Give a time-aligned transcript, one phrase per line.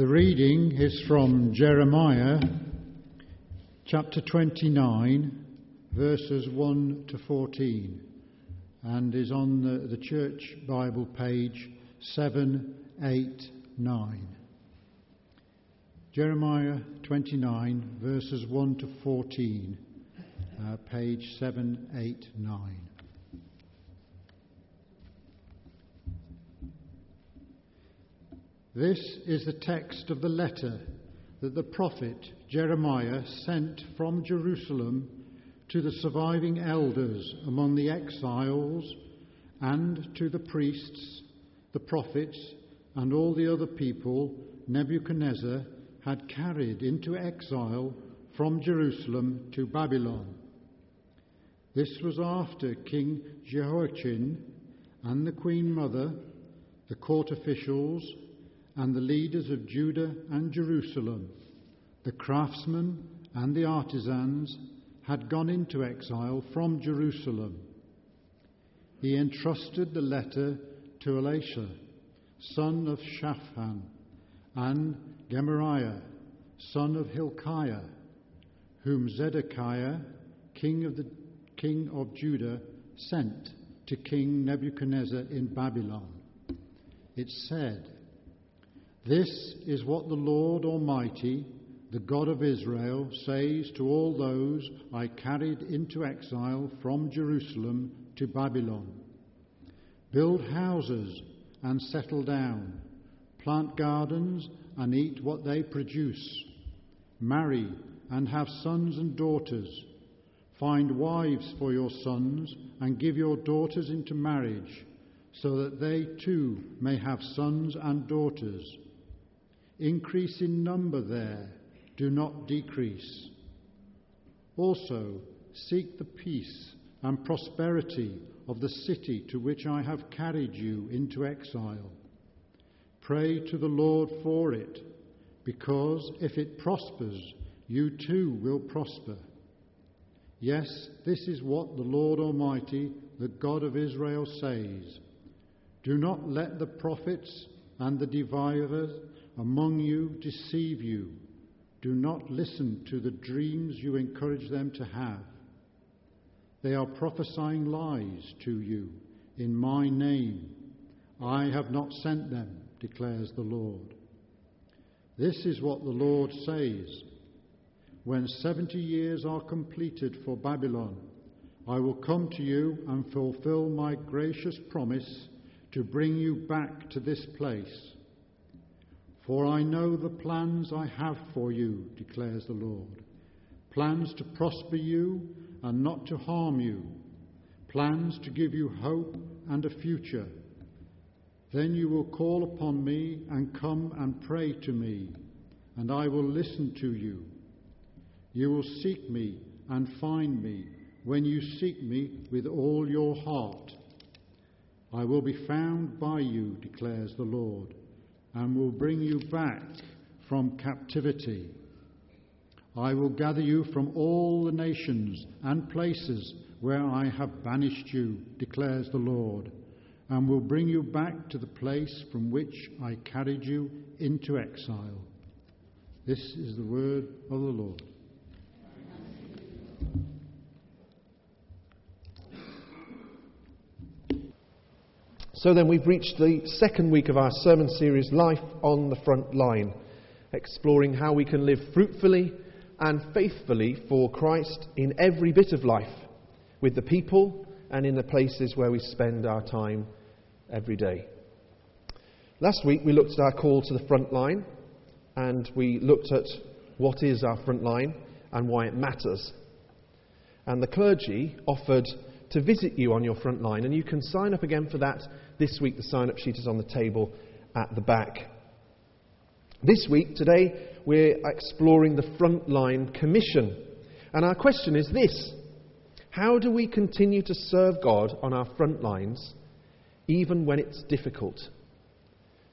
[0.00, 2.40] The reading is from Jeremiah
[3.84, 5.44] chapter 29,
[5.92, 8.00] verses 1 to 14,
[8.82, 11.68] and is on the, the Church Bible page
[12.14, 14.28] 789.
[16.14, 19.76] Jeremiah 29, verses 1 to 14,
[20.64, 22.89] uh, page 789.
[28.74, 30.78] This is the text of the letter
[31.40, 32.16] that the prophet
[32.48, 35.08] Jeremiah sent from Jerusalem
[35.70, 38.94] to the surviving elders among the exiles
[39.60, 41.22] and to the priests,
[41.72, 42.38] the prophets,
[42.94, 44.32] and all the other people
[44.68, 45.64] Nebuchadnezzar
[46.04, 47.92] had carried into exile
[48.36, 50.32] from Jerusalem to Babylon.
[51.74, 54.40] This was after King Jehoiachin
[55.02, 56.12] and the Queen Mother,
[56.88, 58.08] the court officials,
[58.80, 61.28] and the leaders of Judah and Jerusalem,
[62.02, 64.56] the craftsmen and the artisans,
[65.02, 67.60] had gone into exile from Jerusalem.
[69.02, 70.58] He entrusted the letter
[71.00, 71.68] to Elasah,
[72.54, 73.82] son of Shaphan,
[74.56, 74.96] and
[75.30, 76.00] Gemariah,
[76.72, 77.84] son of Hilkiah,
[78.82, 79.96] whom Zedekiah,
[80.54, 81.06] king of the
[81.58, 82.58] king of Judah,
[82.96, 83.50] sent
[83.88, 86.08] to King Nebuchadnezzar in Babylon.
[87.14, 87.99] It said,
[89.06, 91.46] this is what the Lord Almighty,
[91.90, 98.26] the God of Israel, says to all those I carried into exile from Jerusalem to
[98.26, 98.92] Babylon.
[100.12, 101.22] Build houses
[101.62, 102.78] and settle down,
[103.42, 106.44] plant gardens and eat what they produce,
[107.20, 107.72] marry
[108.10, 109.84] and have sons and daughters.
[110.58, 114.84] Find wives for your sons and give your daughters into marriage,
[115.32, 118.76] so that they too may have sons and daughters
[119.80, 121.48] Increase in number there,
[121.96, 123.30] do not decrease.
[124.58, 125.14] Also,
[125.54, 131.24] seek the peace and prosperity of the city to which I have carried you into
[131.24, 131.90] exile.
[133.00, 134.80] Pray to the Lord for it,
[135.44, 137.32] because if it prospers,
[137.66, 139.16] you too will prosper.
[140.40, 144.98] Yes, this is what the Lord Almighty, the God of Israel, says.
[145.84, 147.46] Do not let the prophets
[147.78, 148.90] and the diviners
[149.40, 151.08] among you deceive you.
[151.80, 155.24] Do not listen to the dreams you encourage them to have.
[156.62, 158.90] They are prophesying lies to you
[159.38, 160.50] in my name.
[161.22, 163.94] I have not sent them, declares the Lord.
[165.16, 167.02] This is what the Lord says.
[168.04, 170.98] When 70 years are completed for Babylon,
[171.66, 175.28] I will come to you and fulfill my gracious promise
[175.72, 177.94] to bring you back to this place
[179.30, 183.04] for I know the plans I have for you, declares the Lord
[183.72, 185.22] plans to prosper you
[185.62, 186.82] and not to harm you,
[187.68, 189.14] plans to give you hope
[189.48, 190.26] and a future.
[191.52, 195.10] Then you will call upon me and come and pray to me,
[195.76, 197.24] and I will listen to you.
[198.32, 199.38] You will seek me
[199.68, 200.64] and find me
[201.04, 203.70] when you seek me with all your heart.
[204.92, 207.76] I will be found by you, declares the Lord
[208.34, 209.62] and will bring you back
[210.28, 211.50] from captivity.
[212.76, 218.18] I will gather you from all the nations and places where I have banished you,
[218.38, 219.50] declares the Lord,
[220.08, 225.00] and will bring you back to the place from which I carried you into exile.
[226.06, 227.82] This is the word of the Lord.
[235.42, 239.34] So then, we've reached the second week of our sermon series, Life on the Front
[239.34, 239.72] Line,
[240.34, 242.34] exploring how we can live fruitfully
[242.78, 245.88] and faithfully for Christ in every bit of life,
[246.60, 249.86] with the people and in the places where we spend our time
[250.52, 251.06] every day.
[252.40, 254.44] Last week, we looked at our call to the front line,
[255.16, 256.26] and we looked at
[256.76, 257.94] what is our front line
[258.32, 259.32] and why it matters.
[260.44, 261.86] And the clergy offered
[262.30, 265.02] to visit you on your front line, and you can sign up again for that
[265.38, 267.12] this week, the sign up sheet is on the table
[267.56, 268.18] at the back.
[269.62, 273.56] This week, today, we're exploring the Frontline Commission.
[274.12, 275.32] And our question is this
[276.10, 279.34] How do we continue to serve God on our front lines,
[280.08, 281.38] even when it's difficult?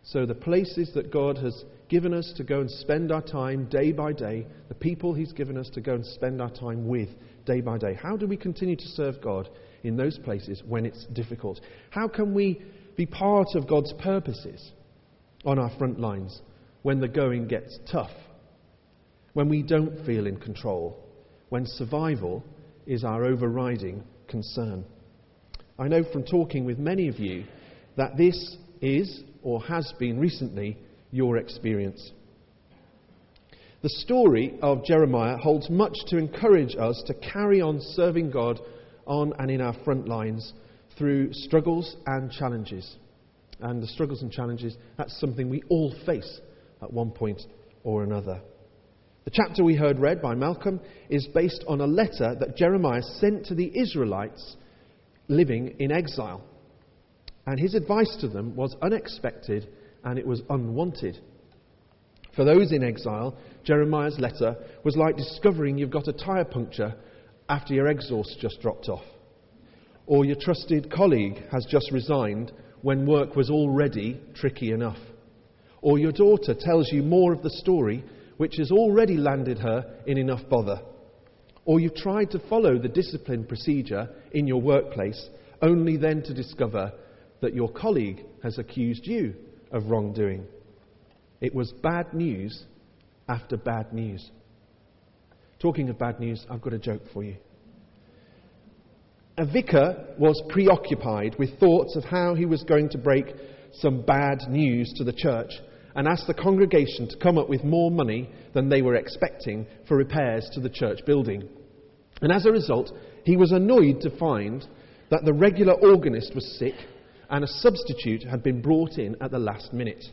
[0.03, 3.91] So, the places that God has given us to go and spend our time day
[3.91, 7.09] by day, the people He's given us to go and spend our time with
[7.45, 9.49] day by day, how do we continue to serve God
[9.83, 11.61] in those places when it's difficult?
[11.89, 12.61] How can we
[12.97, 14.71] be part of God's purposes
[15.45, 16.41] on our front lines
[16.81, 18.11] when the going gets tough,
[19.33, 20.97] when we don't feel in control,
[21.49, 22.43] when survival
[22.85, 24.85] is our overriding concern.
[25.77, 27.45] I know from talking with many of you
[27.97, 30.77] that this is or has been recently
[31.11, 32.11] your experience.
[33.83, 38.59] The story of Jeremiah holds much to encourage us to carry on serving God
[39.05, 40.53] on and in our front lines
[40.97, 42.97] through struggles and challenges.
[43.59, 46.41] And the struggles and challenges, that's something we all face
[46.81, 47.41] at one point
[47.83, 48.41] or another.
[49.25, 53.45] The chapter we heard read by Malcolm is based on a letter that Jeremiah sent
[53.47, 54.55] to the Israelites
[55.27, 56.43] living in exile.
[57.45, 59.67] And his advice to them was unexpected
[60.07, 61.19] and it was unwanted.
[62.33, 64.55] For those in exile, Jeremiah's letter
[64.85, 66.95] was like discovering you've got a tyre puncture
[67.49, 69.03] after your exhaust just dropped off,
[70.05, 74.97] or your trusted colleague has just resigned when work was already tricky enough,
[75.81, 78.01] or your daughter tells you more of the story
[78.37, 80.79] which has already landed her in enough bother,
[81.65, 85.29] or you've tried to follow the discipline procedure in your workplace
[85.61, 86.93] only then to discover
[87.41, 89.33] that your colleague has accused you
[89.71, 90.45] of wrongdoing.
[91.41, 92.63] It was bad news
[93.29, 94.29] after bad news.
[95.59, 97.35] Talking of bad news, I've got a joke for you.
[99.37, 103.25] A vicar was preoccupied with thoughts of how he was going to break
[103.73, 105.51] some bad news to the church
[105.95, 109.97] and asked the congregation to come up with more money than they were expecting for
[109.97, 111.47] repairs to the church building.
[112.21, 112.91] And as a result,
[113.25, 114.65] he was annoyed to find
[115.09, 116.75] that the regular organist was sick
[117.29, 120.03] and a substitute had been brought in at the last minute.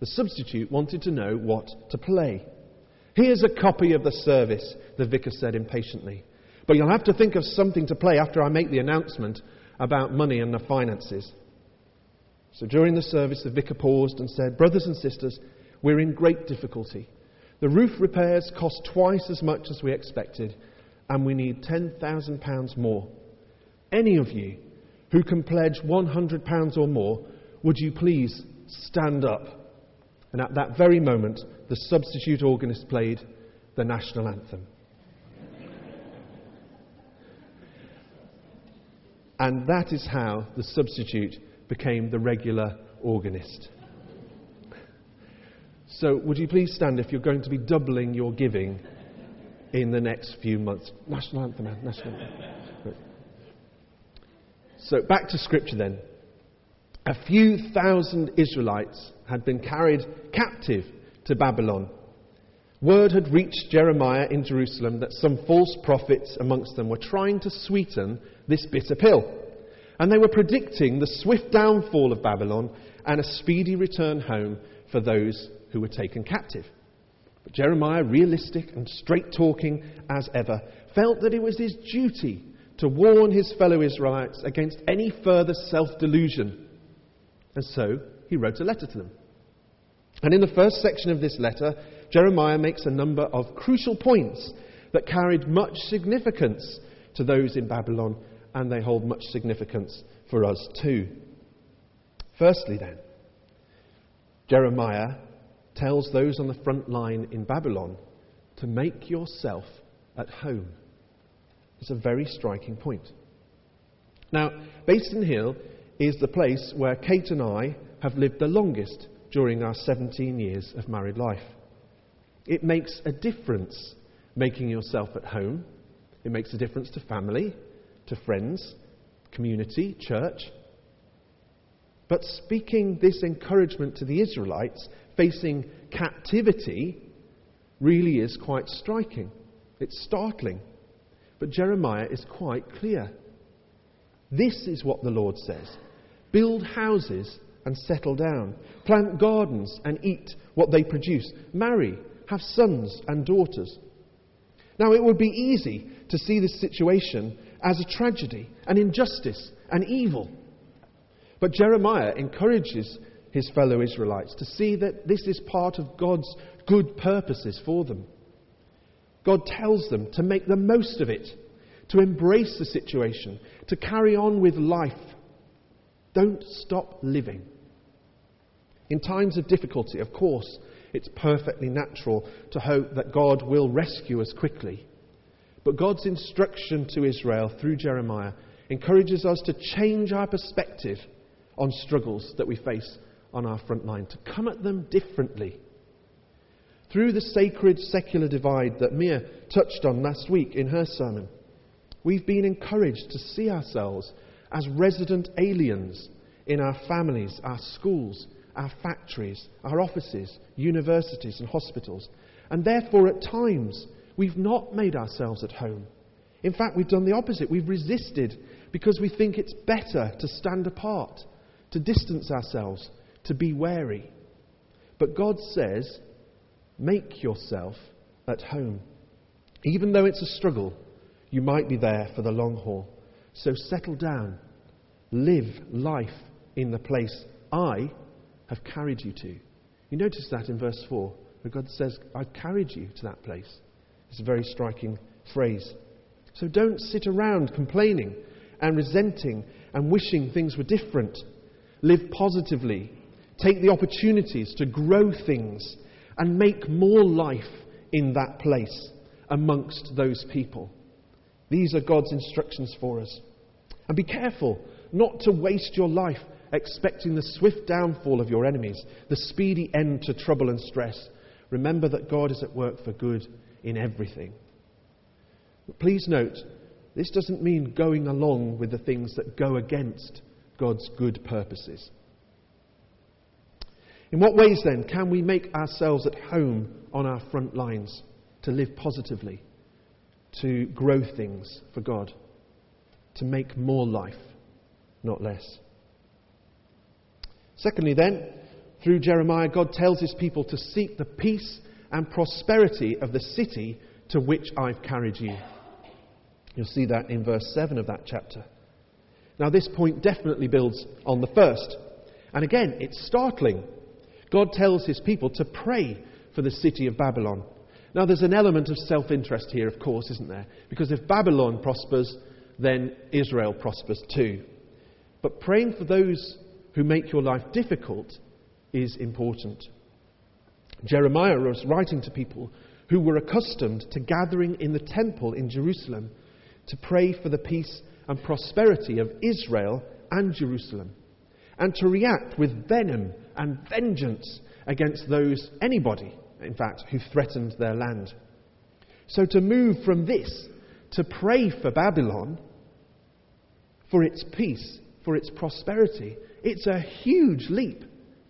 [0.00, 2.44] The substitute wanted to know what to play.
[3.14, 6.24] Here's a copy of the service, the vicar said impatiently.
[6.66, 9.40] But you'll have to think of something to play after I make the announcement
[9.78, 11.30] about money and the finances.
[12.52, 15.38] So during the service, the vicar paused and said, Brothers and sisters,
[15.82, 17.08] we're in great difficulty.
[17.60, 20.54] The roof repairs cost twice as much as we expected,
[21.08, 23.08] and we need £10,000 more.
[23.92, 24.58] Any of you
[25.14, 27.24] who can pledge £100 or more,
[27.62, 29.46] would you please stand up?
[30.32, 31.38] And at that very moment,
[31.68, 33.20] the substitute organist played
[33.76, 34.66] the national anthem.
[39.38, 41.36] and that is how the substitute
[41.68, 43.68] became the regular organist.
[45.86, 48.80] So, would you please stand if you're going to be doubling your giving
[49.72, 50.90] in the next few months?
[51.06, 51.74] National anthem, eh?
[51.84, 52.63] national anthem.
[54.86, 55.98] So, back to scripture then.
[57.06, 60.02] A few thousand Israelites had been carried
[60.32, 60.84] captive
[61.24, 61.88] to Babylon.
[62.82, 67.50] Word had reached Jeremiah in Jerusalem that some false prophets amongst them were trying to
[67.50, 69.24] sweeten this bitter pill.
[69.98, 72.68] And they were predicting the swift downfall of Babylon
[73.06, 74.58] and a speedy return home
[74.92, 76.66] for those who were taken captive.
[77.42, 80.60] But Jeremiah, realistic and straight talking as ever,
[80.94, 82.44] felt that it was his duty
[82.84, 86.68] to warn his fellow Israelites against any further self delusion.
[87.54, 87.98] And so
[88.28, 89.10] he wrote a letter to them.
[90.22, 91.74] And in the first section of this letter,
[92.10, 94.52] Jeremiah makes a number of crucial points
[94.92, 96.78] that carried much significance
[97.14, 98.16] to those in Babylon
[98.54, 101.08] and they hold much significance for us too.
[102.38, 102.98] Firstly, then,
[104.46, 105.14] Jeremiah
[105.74, 107.96] tells those on the front line in Babylon
[108.56, 109.64] to make yourself
[110.18, 110.68] at home.
[111.80, 113.08] It's a very striking point.
[114.32, 114.50] Now,
[114.86, 115.56] Basin Hill
[115.98, 120.72] is the place where Kate and I have lived the longest during our 17 years
[120.76, 121.42] of married life.
[122.46, 123.94] It makes a difference
[124.36, 125.64] making yourself at home.
[126.24, 127.54] It makes a difference to family
[128.06, 128.74] to friends,
[129.32, 130.40] community, church.
[132.08, 136.98] But speaking this encouragement to the Israelites facing captivity
[137.80, 139.30] really is quite striking.
[139.80, 140.60] It's startling.
[141.38, 143.10] But Jeremiah is quite clear.
[144.30, 145.76] This is what the Lord says
[146.32, 153.00] build houses and settle down, plant gardens and eat what they produce, marry, have sons
[153.06, 153.78] and daughters.
[154.78, 159.84] Now, it would be easy to see this situation as a tragedy, an injustice, an
[159.84, 160.28] evil.
[161.40, 162.98] But Jeremiah encourages
[163.30, 166.34] his fellow Israelites to see that this is part of God's
[166.66, 168.06] good purposes for them.
[169.24, 171.26] God tells them to make the most of it,
[171.88, 174.92] to embrace the situation, to carry on with life.
[176.14, 177.42] Don't stop living.
[178.90, 180.58] In times of difficulty, of course,
[180.92, 184.86] it's perfectly natural to hope that God will rescue us quickly.
[185.64, 188.32] But God's instruction to Israel through Jeremiah
[188.68, 190.98] encourages us to change our perspective
[191.56, 192.98] on struggles that we face
[193.32, 195.58] on our front line, to come at them differently.
[196.94, 199.22] Through the sacred secular divide that Mia
[199.52, 201.28] touched on last week in her sermon,
[202.04, 204.12] we've been encouraged to see ourselves
[204.52, 206.08] as resident aliens
[206.46, 212.08] in our families, our schools, our factories, our offices, universities, and hospitals.
[212.50, 215.88] And therefore, at times, we've not made ourselves at home.
[216.44, 217.50] In fact, we've done the opposite.
[217.50, 218.38] We've resisted
[218.70, 221.22] because we think it's better to stand apart,
[221.72, 222.88] to distance ourselves,
[223.24, 224.12] to be wary.
[225.00, 225.98] But God says,
[226.78, 227.74] make yourself
[228.28, 228.80] at home.
[229.64, 230.74] Even though it's a struggle,
[231.30, 232.88] you might be there for the long haul.
[233.32, 234.38] So settle down.
[235.10, 236.08] Live life
[236.56, 237.90] in the place I
[238.46, 239.36] have carried you to.
[239.90, 241.12] You notice that in verse 4,
[241.42, 243.52] where God says, I've carried you to that place.
[244.10, 244.98] It's a very striking
[245.32, 245.74] phrase.
[246.34, 248.14] So don't sit around complaining
[248.60, 251.16] and resenting and wishing things were different.
[251.82, 252.92] Live positively.
[253.38, 255.76] Take the opportunities to grow things
[256.18, 257.42] and make more life
[257.92, 258.90] in that place
[259.28, 260.70] amongst those people.
[261.50, 263.20] These are God's instructions for us.
[263.88, 264.58] And be careful
[264.92, 266.18] not to waste your life
[266.52, 271.08] expecting the swift downfall of your enemies, the speedy end to trouble and stress.
[271.50, 273.26] Remember that God is at work for good
[273.62, 274.32] in everything.
[275.66, 276.36] But please note,
[276.94, 280.22] this doesn't mean going along with the things that go against
[280.58, 281.90] God's good purposes.
[284.14, 288.04] In what ways, then, can we make ourselves at home on our front lines
[288.42, 289.42] to live positively,
[290.40, 292.12] to grow things for God,
[293.16, 294.14] to make more life,
[295.02, 295.58] not less?
[297.56, 298.28] Secondly, then,
[298.84, 301.58] through Jeremiah, God tells his people to seek the peace
[301.90, 303.80] and prosperity of the city
[304.10, 305.36] to which I've carried you.
[306.54, 308.44] You'll see that in verse 7 of that chapter.
[309.40, 311.76] Now, this point definitely builds on the first.
[312.32, 313.64] And again, it's startling.
[314.34, 316.02] God tells his people to pray
[316.34, 317.44] for the city of Babylon.
[317.94, 320.46] Now, there's an element of self interest here, of course, isn't there?
[320.68, 322.16] Because if Babylon prospers,
[322.58, 324.42] then Israel prospers too.
[325.22, 326.36] But praying for those
[326.74, 328.12] who make your life difficult
[328.72, 329.62] is important.
[330.84, 332.50] Jeremiah was writing to people
[332.90, 336.10] who were accustomed to gathering in the temple in Jerusalem
[336.66, 340.90] to pray for the peace and prosperity of Israel and Jerusalem,
[341.58, 347.74] and to react with venom and vengeance against those, anybody, in fact, who threatened their
[347.74, 348.12] land.
[349.06, 350.48] So to move from this
[350.92, 352.38] to pray for Babylon,
[353.90, 357.84] for its peace, for its prosperity, it's a huge leap,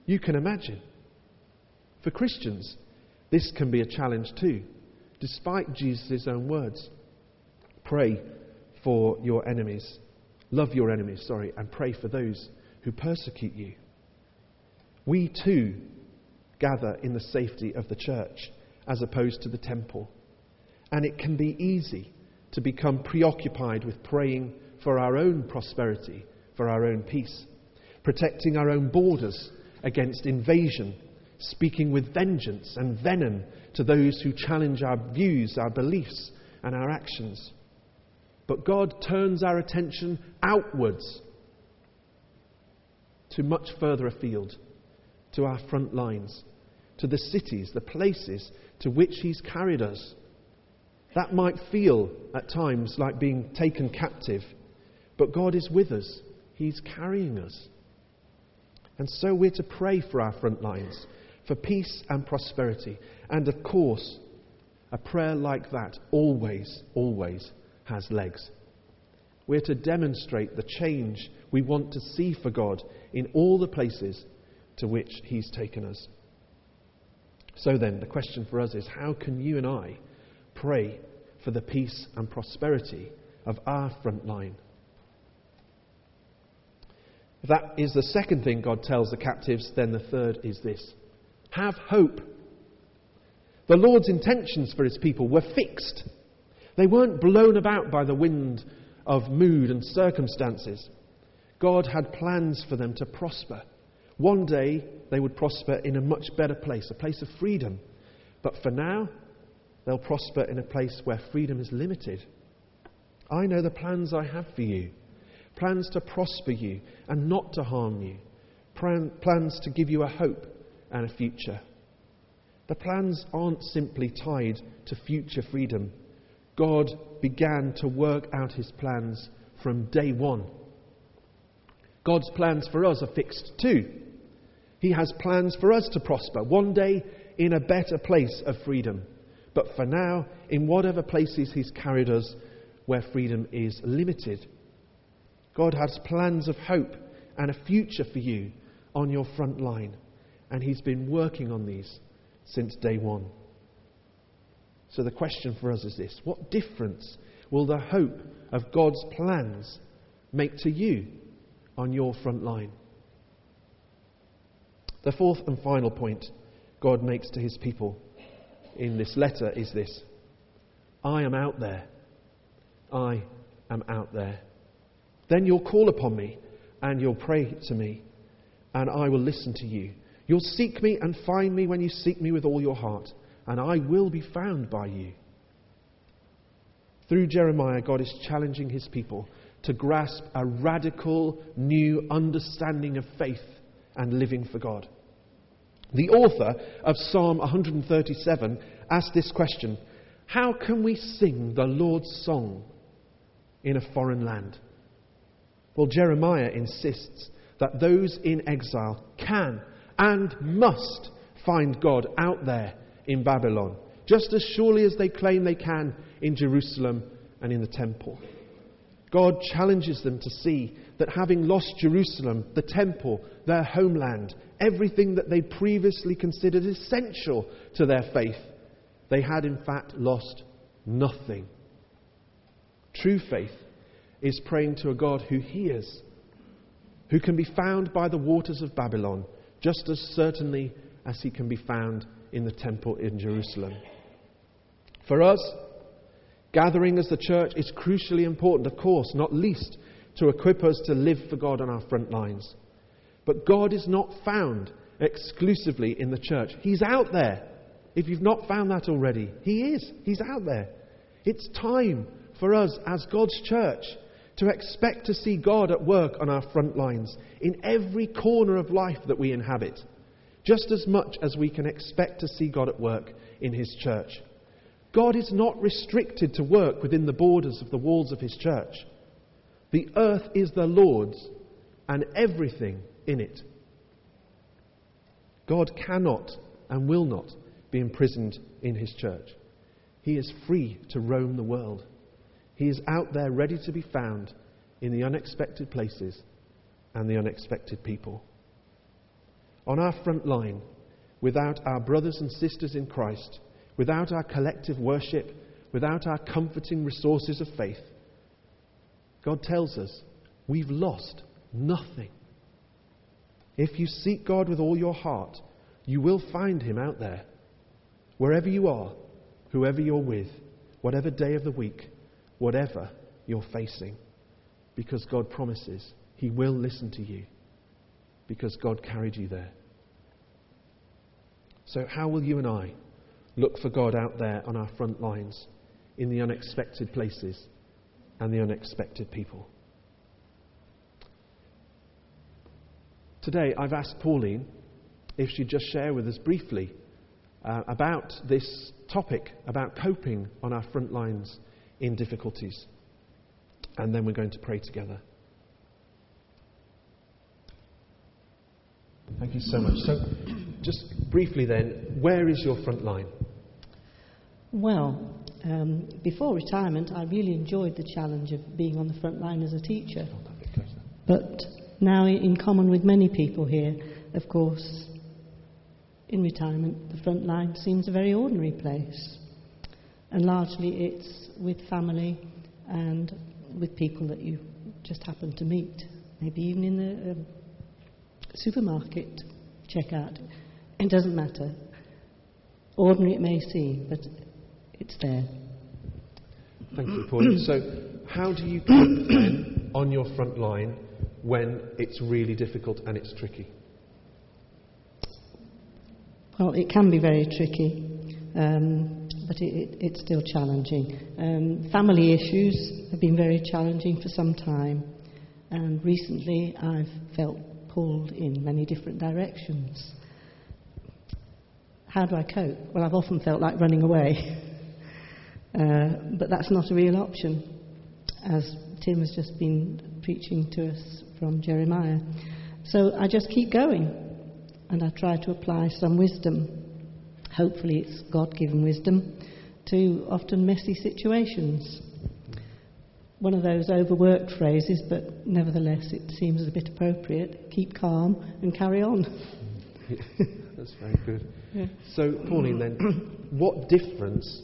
[0.06, 0.80] you can imagine.
[2.02, 2.76] For Christians,
[3.30, 4.62] this can be a challenge too,
[5.20, 6.90] despite Jesus' own words.
[7.84, 8.20] Pray
[8.82, 9.98] for your enemies.
[10.50, 12.48] Love your enemies, sorry, and pray for those
[12.84, 13.72] who persecute you.
[15.06, 15.80] We too
[16.58, 18.52] gather in the safety of the church
[18.86, 20.10] as opposed to the temple.
[20.92, 22.12] And it can be easy
[22.52, 26.24] to become preoccupied with praying for our own prosperity,
[26.56, 27.44] for our own peace,
[28.02, 29.50] protecting our own borders
[29.82, 30.94] against invasion,
[31.38, 33.42] speaking with vengeance and venom
[33.74, 36.30] to those who challenge our views, our beliefs,
[36.62, 37.52] and our actions.
[38.46, 41.22] But God turns our attention outwards
[43.36, 44.56] to much further afield,
[45.34, 46.42] to our front lines,
[46.98, 48.50] to the cities, the places
[48.80, 50.14] to which He's carried us.
[51.14, 54.42] That might feel at times like being taken captive,
[55.16, 56.20] but God is with us.
[56.54, 57.68] He's carrying us.
[58.98, 61.06] And so we're to pray for our front lines,
[61.46, 62.98] for peace and prosperity.
[63.28, 64.18] And of course,
[64.92, 67.50] a prayer like that always, always
[67.84, 68.50] has legs.
[69.46, 72.82] We're to demonstrate the change we want to see for God
[73.14, 74.22] in all the places
[74.76, 76.08] to which He's taken us.
[77.56, 79.96] So then, the question for us is how can you and I
[80.54, 80.98] pray
[81.44, 83.10] for the peace and prosperity
[83.46, 84.56] of our front line?
[87.42, 90.94] If that is the second thing God tells the captives, then the third is this
[91.50, 92.20] have hope.
[93.68, 96.02] The Lord's intentions for his people were fixed.
[96.76, 98.64] They weren't blown about by the wind
[99.06, 100.88] of mood and circumstances.
[101.58, 103.62] God had plans for them to prosper.
[104.16, 107.80] One day they would prosper in a much better place, a place of freedom.
[108.42, 109.08] But for now,
[109.84, 112.24] they'll prosper in a place where freedom is limited.
[113.30, 114.90] I know the plans I have for you
[115.56, 118.16] plans to prosper you and not to harm you,
[118.74, 120.44] plans to give you a hope
[120.90, 121.60] and a future.
[122.66, 125.92] The plans aren't simply tied to future freedom
[126.56, 129.28] God began to work out his plans
[129.62, 130.44] from day one.
[132.04, 133.90] God's plans for us are fixed too.
[134.78, 136.42] He has plans for us to prosper.
[136.42, 137.02] One day
[137.38, 139.02] in a better place of freedom.
[139.54, 142.34] But for now, in whatever places He's carried us
[142.86, 144.46] where freedom is limited.
[145.54, 146.92] God has plans of hope
[147.38, 148.52] and a future for you
[148.94, 149.96] on your front line,
[150.50, 151.98] and He's been working on these
[152.44, 153.26] since day one.
[154.90, 157.16] So the question for us is this What difference
[157.50, 158.20] will the hope
[158.52, 159.78] of God's plans
[160.32, 161.06] make to you
[161.76, 162.72] on your front line?
[165.04, 166.24] The fourth and final point
[166.80, 167.98] God makes to his people
[168.76, 170.02] in this letter is this
[171.04, 171.84] I am out there.
[172.92, 173.22] I
[173.70, 174.40] am out there.
[175.28, 176.38] Then you'll call upon me
[176.82, 178.02] and you'll pray to me,
[178.74, 179.92] and I will listen to you.
[180.26, 183.08] You'll seek me and find me when you seek me with all your heart,
[183.46, 185.12] and I will be found by you.
[187.08, 189.28] Through Jeremiah, God is challenging his people
[189.64, 193.38] to grasp a radical new understanding of faith
[193.96, 194.88] and living for God.
[195.92, 198.58] The author of Psalm 137
[198.90, 199.78] asked this question
[200.26, 202.64] How can we sing the Lord's song
[203.62, 204.58] in a foreign land?
[205.76, 207.30] Well, Jeremiah insists
[207.60, 209.60] that those in exile can
[209.98, 211.10] and must
[211.46, 212.74] find God out there
[213.06, 217.04] in Babylon, just as surely as they claim they can in Jerusalem
[217.40, 218.18] and in the temple.
[219.14, 225.30] God challenges them to see that having lost Jerusalem, the temple, their homeland, everything that
[225.30, 228.34] they previously considered essential to their faith,
[229.10, 230.42] they had in fact lost
[230.84, 231.46] nothing.
[232.92, 233.52] True faith
[234.20, 236.02] is praying to a God who hears,
[237.08, 239.24] who can be found by the waters of Babylon
[239.60, 240.72] just as certainly
[241.06, 243.74] as he can be found in the temple in Jerusalem.
[245.06, 245.40] For us,
[246.54, 249.76] gathering as the church is crucially important, of course, not least
[250.16, 252.54] to equip us to live for God on our front lines.
[253.26, 256.52] But God is not found exclusively in the church.
[256.60, 257.48] He's out there.
[257.94, 259.92] If you've not found that already, He is.
[260.04, 260.68] He's out there.
[261.24, 262.06] It's time
[262.38, 263.84] for us as God's church
[264.36, 268.70] to expect to see God at work on our front lines in every corner of
[268.70, 269.78] life that we inhabit,
[270.44, 274.10] just as much as we can expect to see God at work in His church.
[274.94, 278.74] God is not restricted to work within the borders of the walls of His church.
[279.72, 281.28] The earth is the Lord's
[281.88, 283.40] and everything in it.
[285.46, 286.30] God cannot
[286.70, 287.26] and will not
[287.70, 289.28] be imprisoned in his church.
[290.02, 291.84] He is free to roam the world.
[292.54, 294.32] He is out there ready to be found
[294.80, 296.22] in the unexpected places
[296.94, 298.22] and the unexpected people.
[299.66, 300.62] On our front line,
[301.20, 303.40] without our brothers and sisters in Christ,
[303.76, 305.30] without our collective worship,
[305.72, 307.78] without our comforting resources of faith,
[309.24, 310.02] God tells us
[310.46, 312.10] we've lost nothing.
[313.56, 315.36] If you seek God with all your heart,
[315.84, 317.24] you will find Him out there.
[318.18, 318.92] Wherever you are,
[319.50, 320.28] whoever you're with,
[320.80, 321.88] whatever day of the week,
[322.38, 322.90] whatever
[323.26, 323.96] you're facing.
[324.76, 327.24] Because God promises He will listen to you.
[328.26, 329.50] Because God carried you there.
[331.66, 332.74] So, how will you and I
[333.36, 335.46] look for God out there on our front lines,
[335.96, 337.46] in the unexpected places
[338.20, 339.48] and the unexpected people?
[343.22, 344.46] Today, I've asked Pauline
[345.16, 346.72] if she'd just share with us briefly
[347.44, 351.38] uh, about this topic, about coping on our front lines
[351.80, 352.66] in difficulties.
[353.78, 355.00] And then we're going to pray together.
[359.18, 359.74] Thank you so much.
[359.84, 360.00] So,
[360.62, 363.06] just briefly then, where is your front line?
[364.54, 365.00] Well,
[365.42, 369.52] um, before retirement, I really enjoyed the challenge of being on the front line as
[369.52, 370.06] a teacher.
[371.08, 371.42] But
[371.80, 373.74] now, in common with many people here,
[374.14, 374.84] of course,
[376.08, 379.18] in retirement, the front line seems a very ordinary place.
[380.12, 382.16] And largely it's with family
[382.68, 383.12] and
[383.58, 384.38] with people that you
[384.84, 385.82] just happen to meet,
[386.20, 389.22] maybe even in the uh, supermarket
[389.68, 390.16] checkout.
[390.78, 391.56] It doesn't matter.
[392.76, 393.98] Ordinary it may seem, but
[394.84, 395.24] it's there.
[396.76, 397.38] Thank you, Paul.
[397.46, 397.60] so,
[398.08, 400.76] how do you then on your front line
[401.22, 403.48] when it's really difficult and it's tricky?
[406.38, 410.98] Well, it can be very tricky, um, but it, it, it's still challenging.
[411.16, 414.82] Um, family issues have been very challenging for some time,
[415.50, 419.92] and recently I've felt pulled in many different directions.
[421.86, 422.58] How do I cope?
[422.74, 424.42] Well, I've often felt like running away,
[425.58, 425.88] uh,
[426.18, 427.42] but that's not a real option,
[428.24, 431.98] as Tim has just been preaching to us from Jeremiah.
[432.64, 434.04] So I just keep going
[434.70, 436.48] and I try to apply some wisdom.
[437.36, 439.18] hopefully it's God given wisdom,
[439.66, 441.80] to often messy situations.
[443.20, 448.54] One of those overworked phrases, but nevertheless it seems a bit appropriate keep calm and
[448.54, 449.02] carry on.
[450.56, 451.26] That's very good.
[451.52, 451.66] Yeah.
[451.94, 454.42] So, Pauline, then, what difference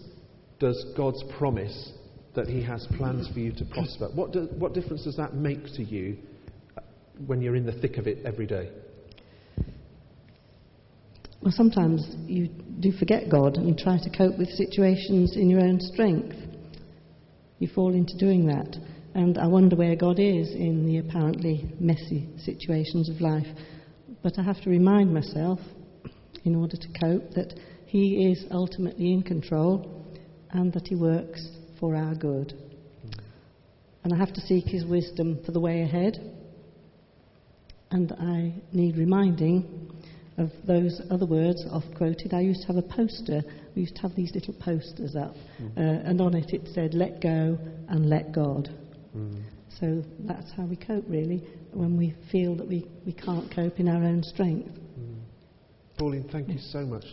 [0.60, 1.92] does God's promise
[2.36, 5.64] that He has plans for you to prosper, what, do, what difference does that make
[5.74, 6.18] to you
[6.78, 6.82] uh,
[7.26, 8.70] when you're in the thick of it every day?
[11.42, 12.48] Well, sometimes you
[12.80, 16.36] do forget God and try to cope with situations in your own strength.
[17.58, 18.76] You fall into doing that.
[19.14, 23.46] And I wonder where God is in the apparently messy situations of life.
[24.22, 25.58] But I have to remind myself,
[26.44, 29.99] in order to cope, that He is ultimately in control
[30.52, 31.46] and that He works
[31.78, 32.54] for our good.
[34.02, 36.18] And I have to seek His wisdom for the way ahead.
[37.90, 39.90] And I need reminding
[40.38, 42.32] of those other words oft quoted.
[42.32, 43.42] I used to have a poster.
[43.74, 45.76] We used to have these little posters up, mm.
[45.76, 47.58] uh, and on it it said, Let go
[47.88, 48.70] and let God.
[49.16, 49.42] Mm.
[49.80, 53.88] So that's how we cope, really, when we feel that we, we can't cope in
[53.88, 54.70] our own strength.
[54.98, 55.20] Mm.
[55.98, 57.04] Pauline, thank you so much.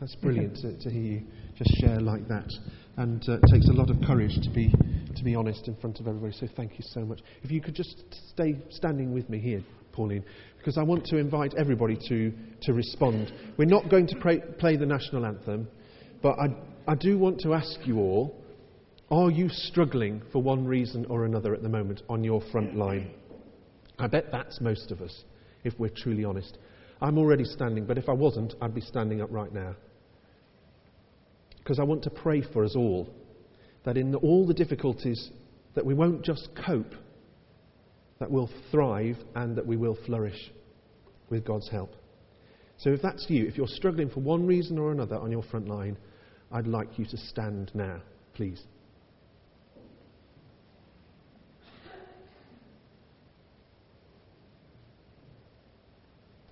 [0.00, 1.22] That's brilliant to, to, hear you
[1.56, 2.50] just share like that.
[2.96, 4.72] And uh, it takes a lot of courage to be,
[5.16, 6.32] to be honest in front of everybody.
[6.32, 7.20] So thank you so much.
[7.42, 10.24] If you could just stay standing with me here, Pauline,
[10.58, 12.32] because I want to invite everybody to,
[12.62, 13.32] to respond.
[13.56, 15.68] We're not going to pray, play the national anthem,
[16.22, 16.46] but I,
[16.90, 18.42] I do want to ask you all
[19.10, 23.10] are you struggling for one reason or another at the moment on your front line?
[24.00, 25.22] I bet that's most of us,
[25.62, 26.58] if we're truly honest.
[27.00, 29.76] I'm already standing, but if I wasn't, I'd be standing up right now.
[31.66, 33.12] Because I want to pray for us all
[33.84, 35.32] that in all the difficulties,
[35.74, 36.94] that we won't just cope,
[38.20, 40.52] that we'll thrive and that we will flourish
[41.28, 41.90] with God's help.
[42.78, 45.66] So if that's you, if you're struggling for one reason or another on your front
[45.66, 45.98] line,
[46.52, 48.00] I'd like you to stand now,
[48.32, 48.62] please.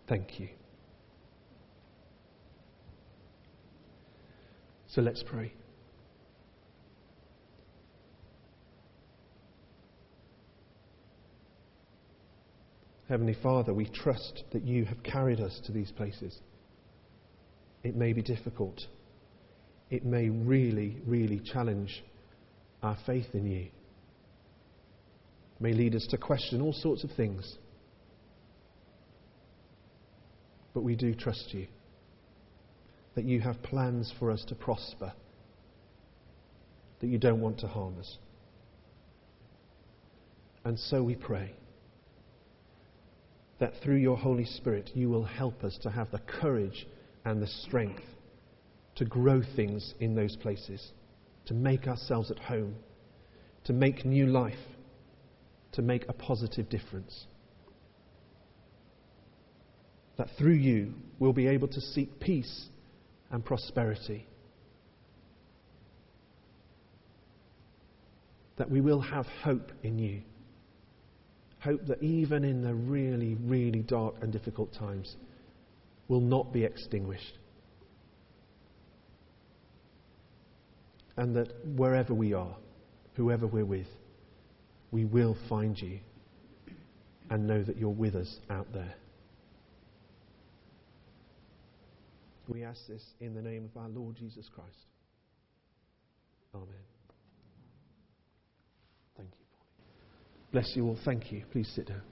[0.09, 0.49] Thank you.
[4.95, 5.53] So let's pray.
[13.09, 16.39] Heavenly Father, we trust that you have carried us to these places.
[17.83, 18.83] It may be difficult.
[19.91, 22.05] It may really, really challenge
[22.81, 23.63] our faith in you.
[23.63, 23.71] It
[25.61, 27.57] may lead us to question all sorts of things.
[30.73, 31.67] But we do trust you
[33.15, 35.13] that you have plans for us to prosper,
[37.01, 38.19] that you don't want to harm us.
[40.65, 41.53] And so we pray
[43.61, 46.87] that through your Holy Spirit you will help us to have the courage
[47.25, 48.03] and the strength
[48.97, 50.93] to grow things in those places,
[51.47, 52.75] to make ourselves at home,
[53.65, 54.55] to make new life,
[55.73, 57.27] to make a positive difference.
[60.17, 62.69] That through you we'll be able to seek peace
[63.35, 64.25] and prosperity.
[68.59, 70.23] That we will have hope in you.
[71.59, 75.17] Hope that even in the really, really dark and difficult times
[76.07, 77.37] will not be extinguished.
[81.17, 82.55] And that wherever we are,
[83.15, 83.89] whoever we're with,
[84.93, 85.99] we will find you
[87.31, 88.95] and know that you're with us out there.
[92.49, 94.87] We ask this in the name of our Lord Jesus Christ.
[96.55, 96.69] Amen.
[99.17, 99.47] Thank you.
[100.53, 100.99] Bless you all.
[101.05, 101.45] Thank you.
[101.51, 102.03] Please sit down.